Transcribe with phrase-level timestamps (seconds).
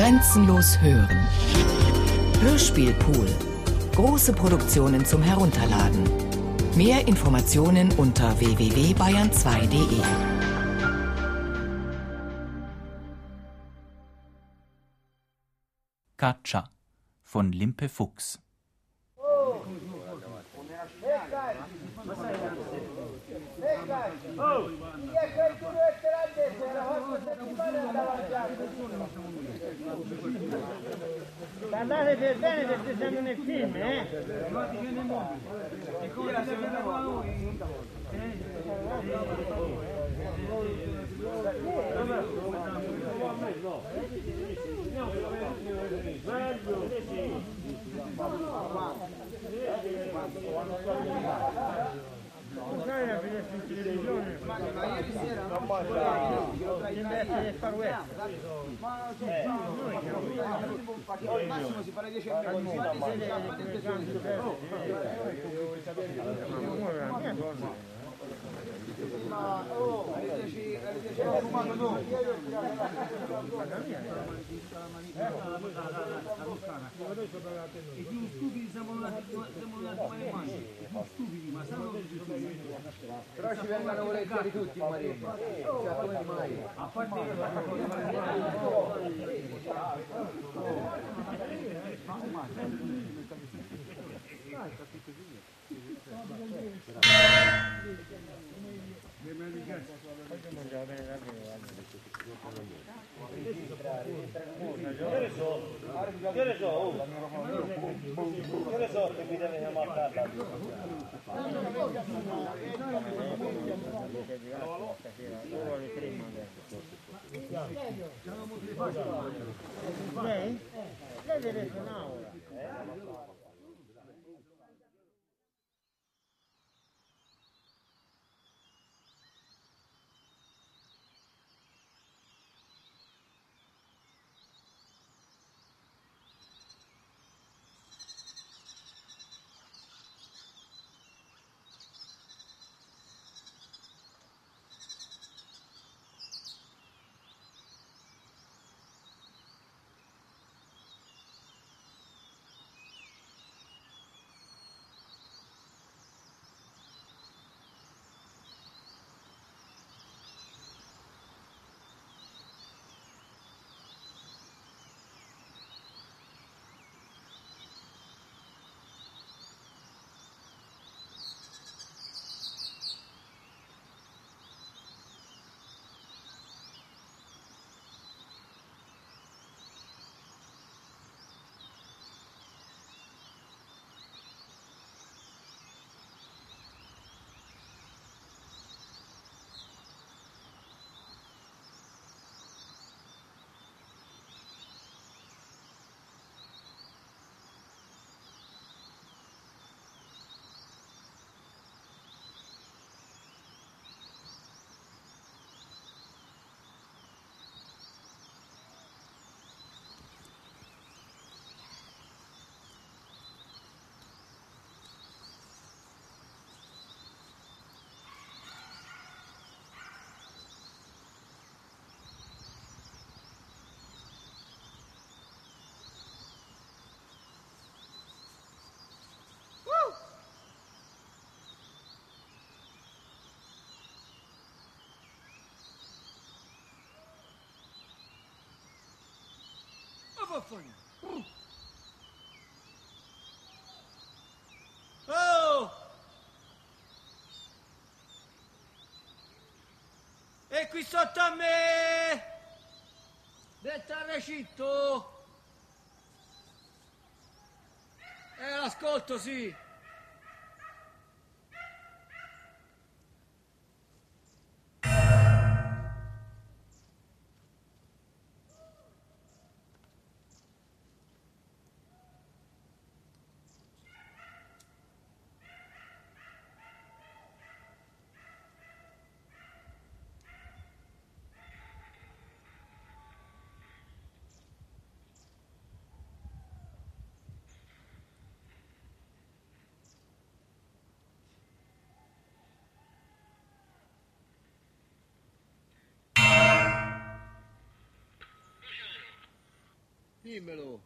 [0.00, 1.28] Grenzenlos hören.
[2.40, 3.28] Hörspielpool.
[3.94, 6.08] Große Produktionen zum Herunterladen.
[6.74, 10.00] Mehr Informationen unter www.bayern2.de.
[16.16, 16.64] Caccia
[17.22, 18.40] von Limpe Fuchs.
[31.68, 34.06] Guardate per bene perché siamo nel film, eh?
[54.44, 55.42] Ma ieri sera?
[59.18, 59.39] Deve
[61.26, 62.92] Al massimo si fa le 10 e mezza.
[69.28, 71.98] Ma oh, alle 10 alle 10 ho rubato tu.
[77.96, 78.59] I più stupidi
[79.30, 80.66] siamo nati come mani,
[81.12, 82.74] stupidi, ma che stupidi.
[83.36, 85.20] Però ci vengono volentieri tutti i marini.
[85.20, 86.62] Cioè come mai?
[86.74, 87.20] A parte
[120.22, 120.60] Lei?
[121.26, 123.39] Lei deve suonare ora.
[245.06, 245.70] Oh!
[250.48, 252.24] E qui sotto a me!
[253.60, 255.24] Detta recitto!
[258.38, 259.54] Eh, l'ascolto, sì!
[300.30, 300.80] Dímelo.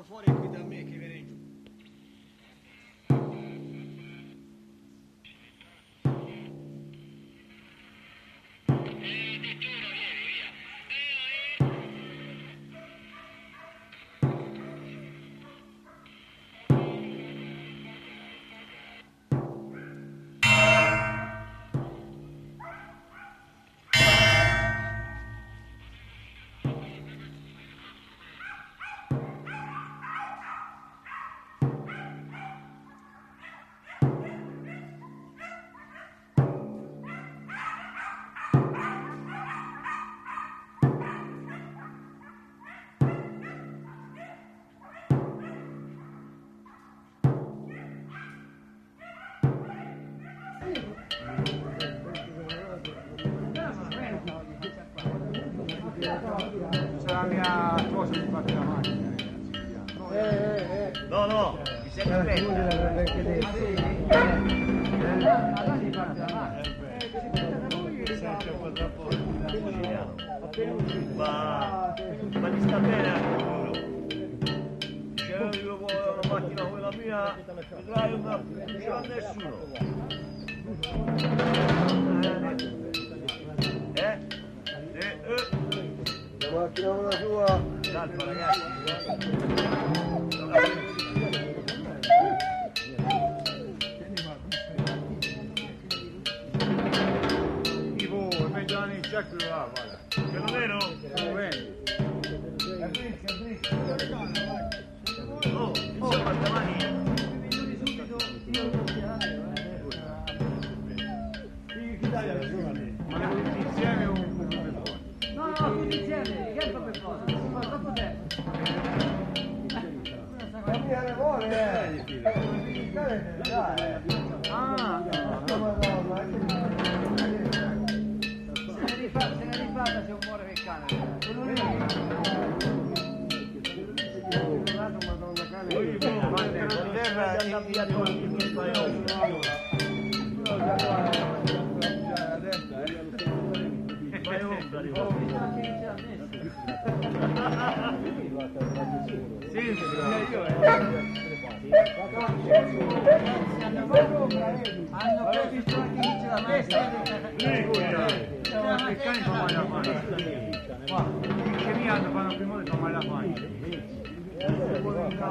[0.00, 0.49] go for it.
[71.14, 71.94] Ma,
[72.40, 73.12] ma ti sta bene.
[75.14, 77.36] Se io voglio una macchina come la mia,
[77.68, 79.56] vedrai una, non c'è nessuno.
[83.94, 84.18] Eh?
[84.92, 85.18] Eh?
[86.38, 87.62] La macchina come la tua.
[87.92, 88.60] Calma ragazzi.
[99.20, 99.98] Dracula, voilà.
[105.44, 106.99] Oh, oh.
[137.66, 138.20] Eh.
[154.92, 157.09] Hanno previsto anche chi ce la testa.
[165.20, 165.28] Ma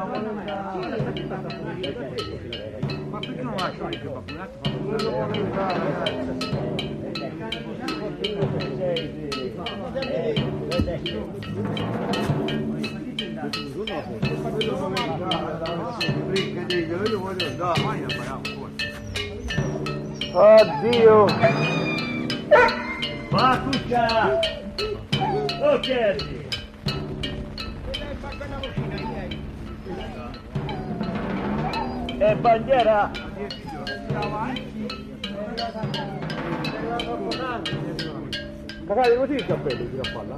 [3.20, 4.70] perché non lasciano il più popolato?
[4.70, 5.50] Io voglio
[32.22, 33.10] E bandiera!
[38.86, 40.34] Magari così il cappello fino a palla.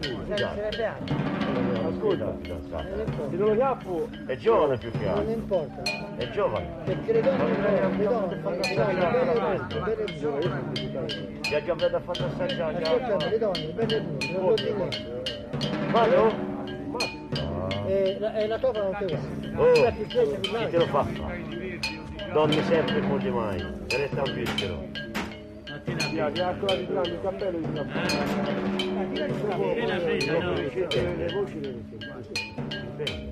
[0.00, 0.50] Cuccia!
[1.84, 5.32] Ascolta, se non lo chiappo È giovane più che Non altro.
[5.32, 5.82] importa,
[6.16, 6.66] È giovane.
[6.84, 10.04] perché le donne no, le donne, le donne, bene tutto, bene
[10.72, 11.40] tutto.
[11.48, 11.60] Già
[12.00, 12.82] fatto assaggiare.
[12.82, 14.88] Ascoltate le donne, bene tutto, non lo dico.
[15.90, 16.50] Vado?
[17.86, 19.62] E E la, e la topa non ti va.
[19.62, 21.06] Oh, La chi te lo fa?
[22.32, 24.32] Dormi sempre e moglie mai, resta un
[26.12, 27.86] Ya, ya ancora di il cappello di una
[29.74, 30.52] E la presa, no?
[30.52, 33.31] Le voci le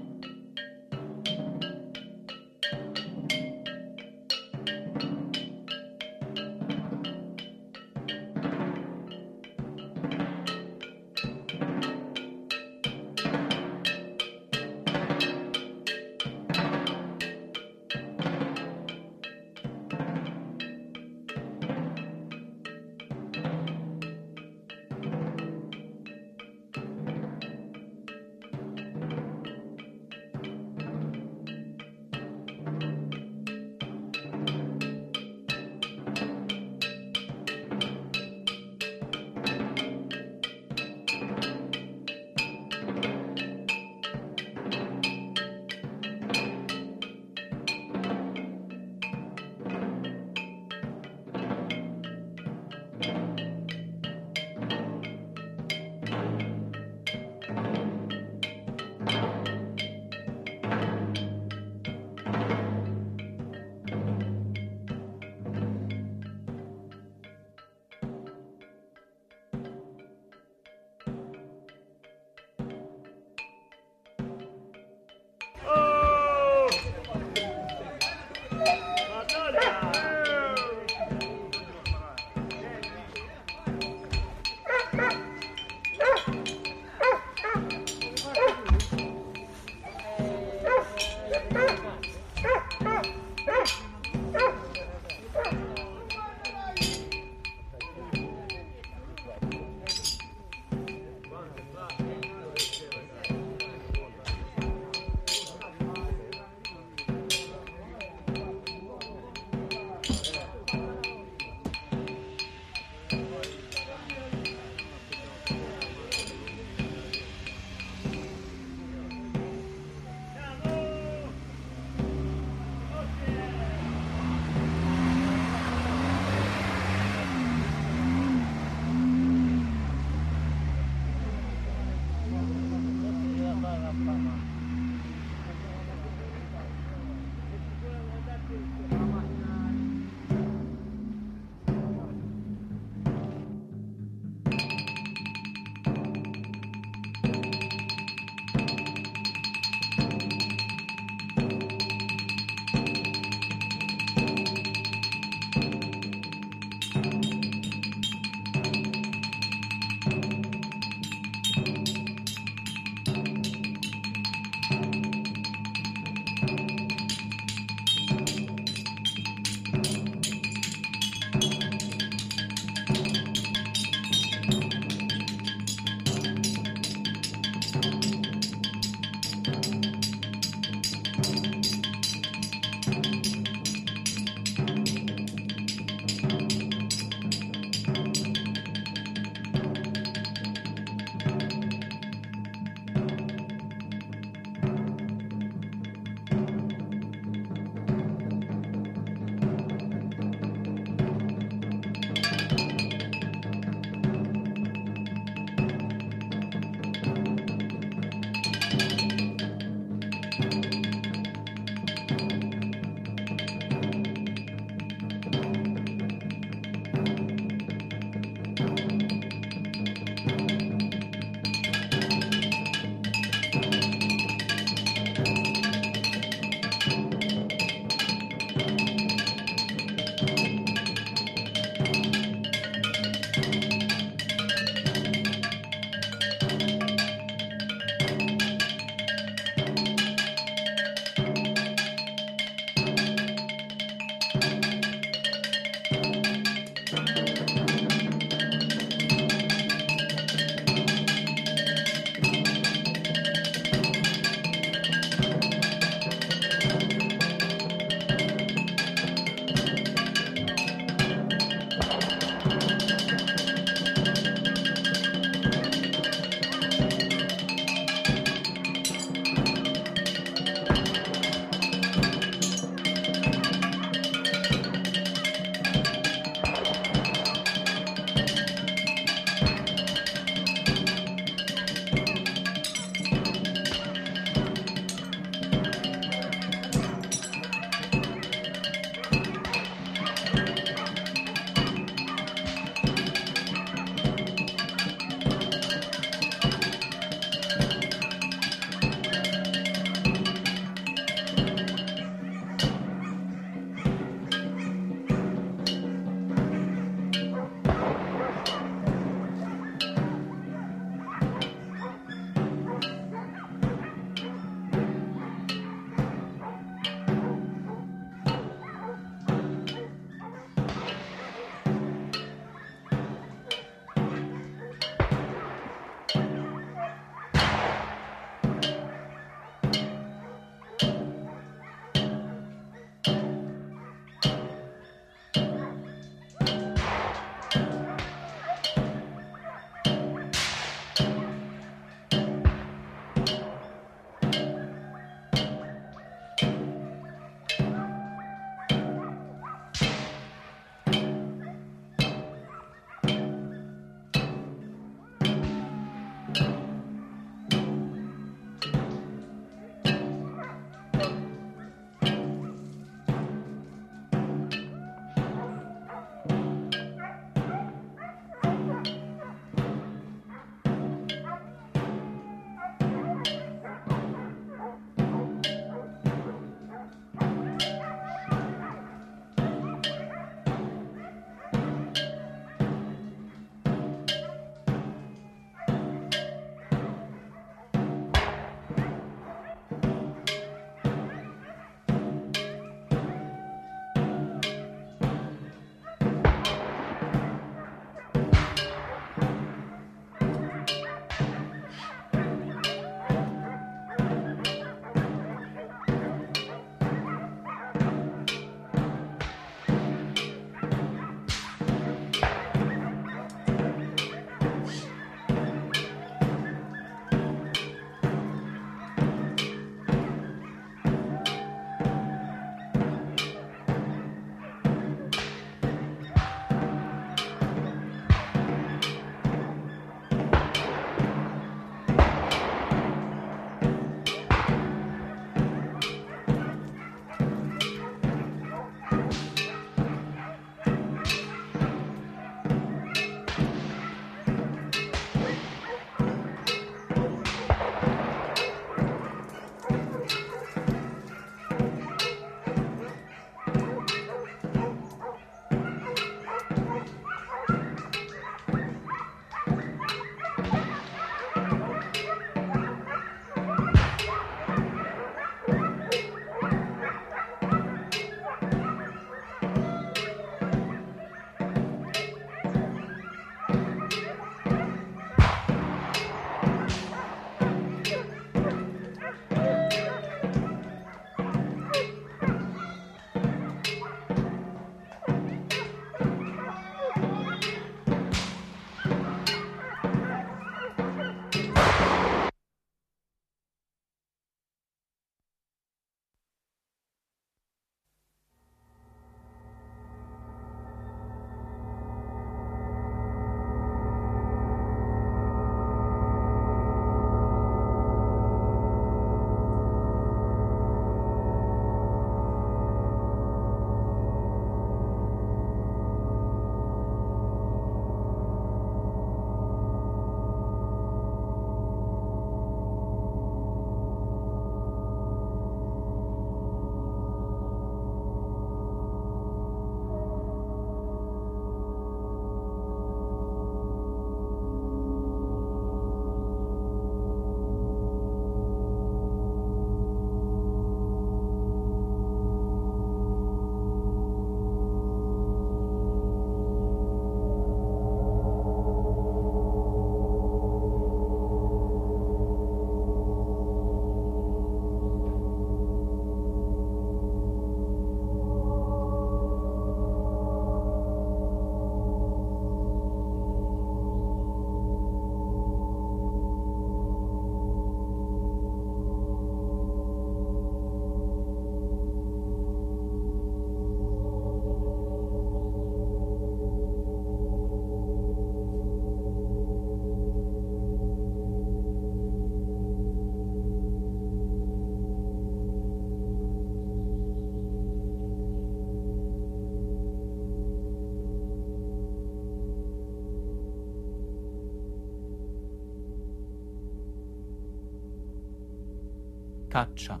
[599.52, 600.00] Caccia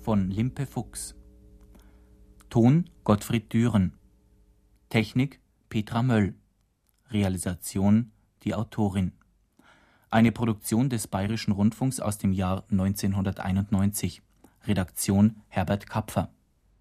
[0.00, 1.14] von Limpe Fuchs.
[2.48, 3.98] Ton Gottfried Düren.
[4.88, 6.34] Technik Petra Möll.
[7.10, 9.12] Realisation die Autorin.
[10.08, 14.22] Eine Produktion des Bayerischen Rundfunks aus dem Jahr 1991.
[14.62, 16.30] Redaktion Herbert Kapfer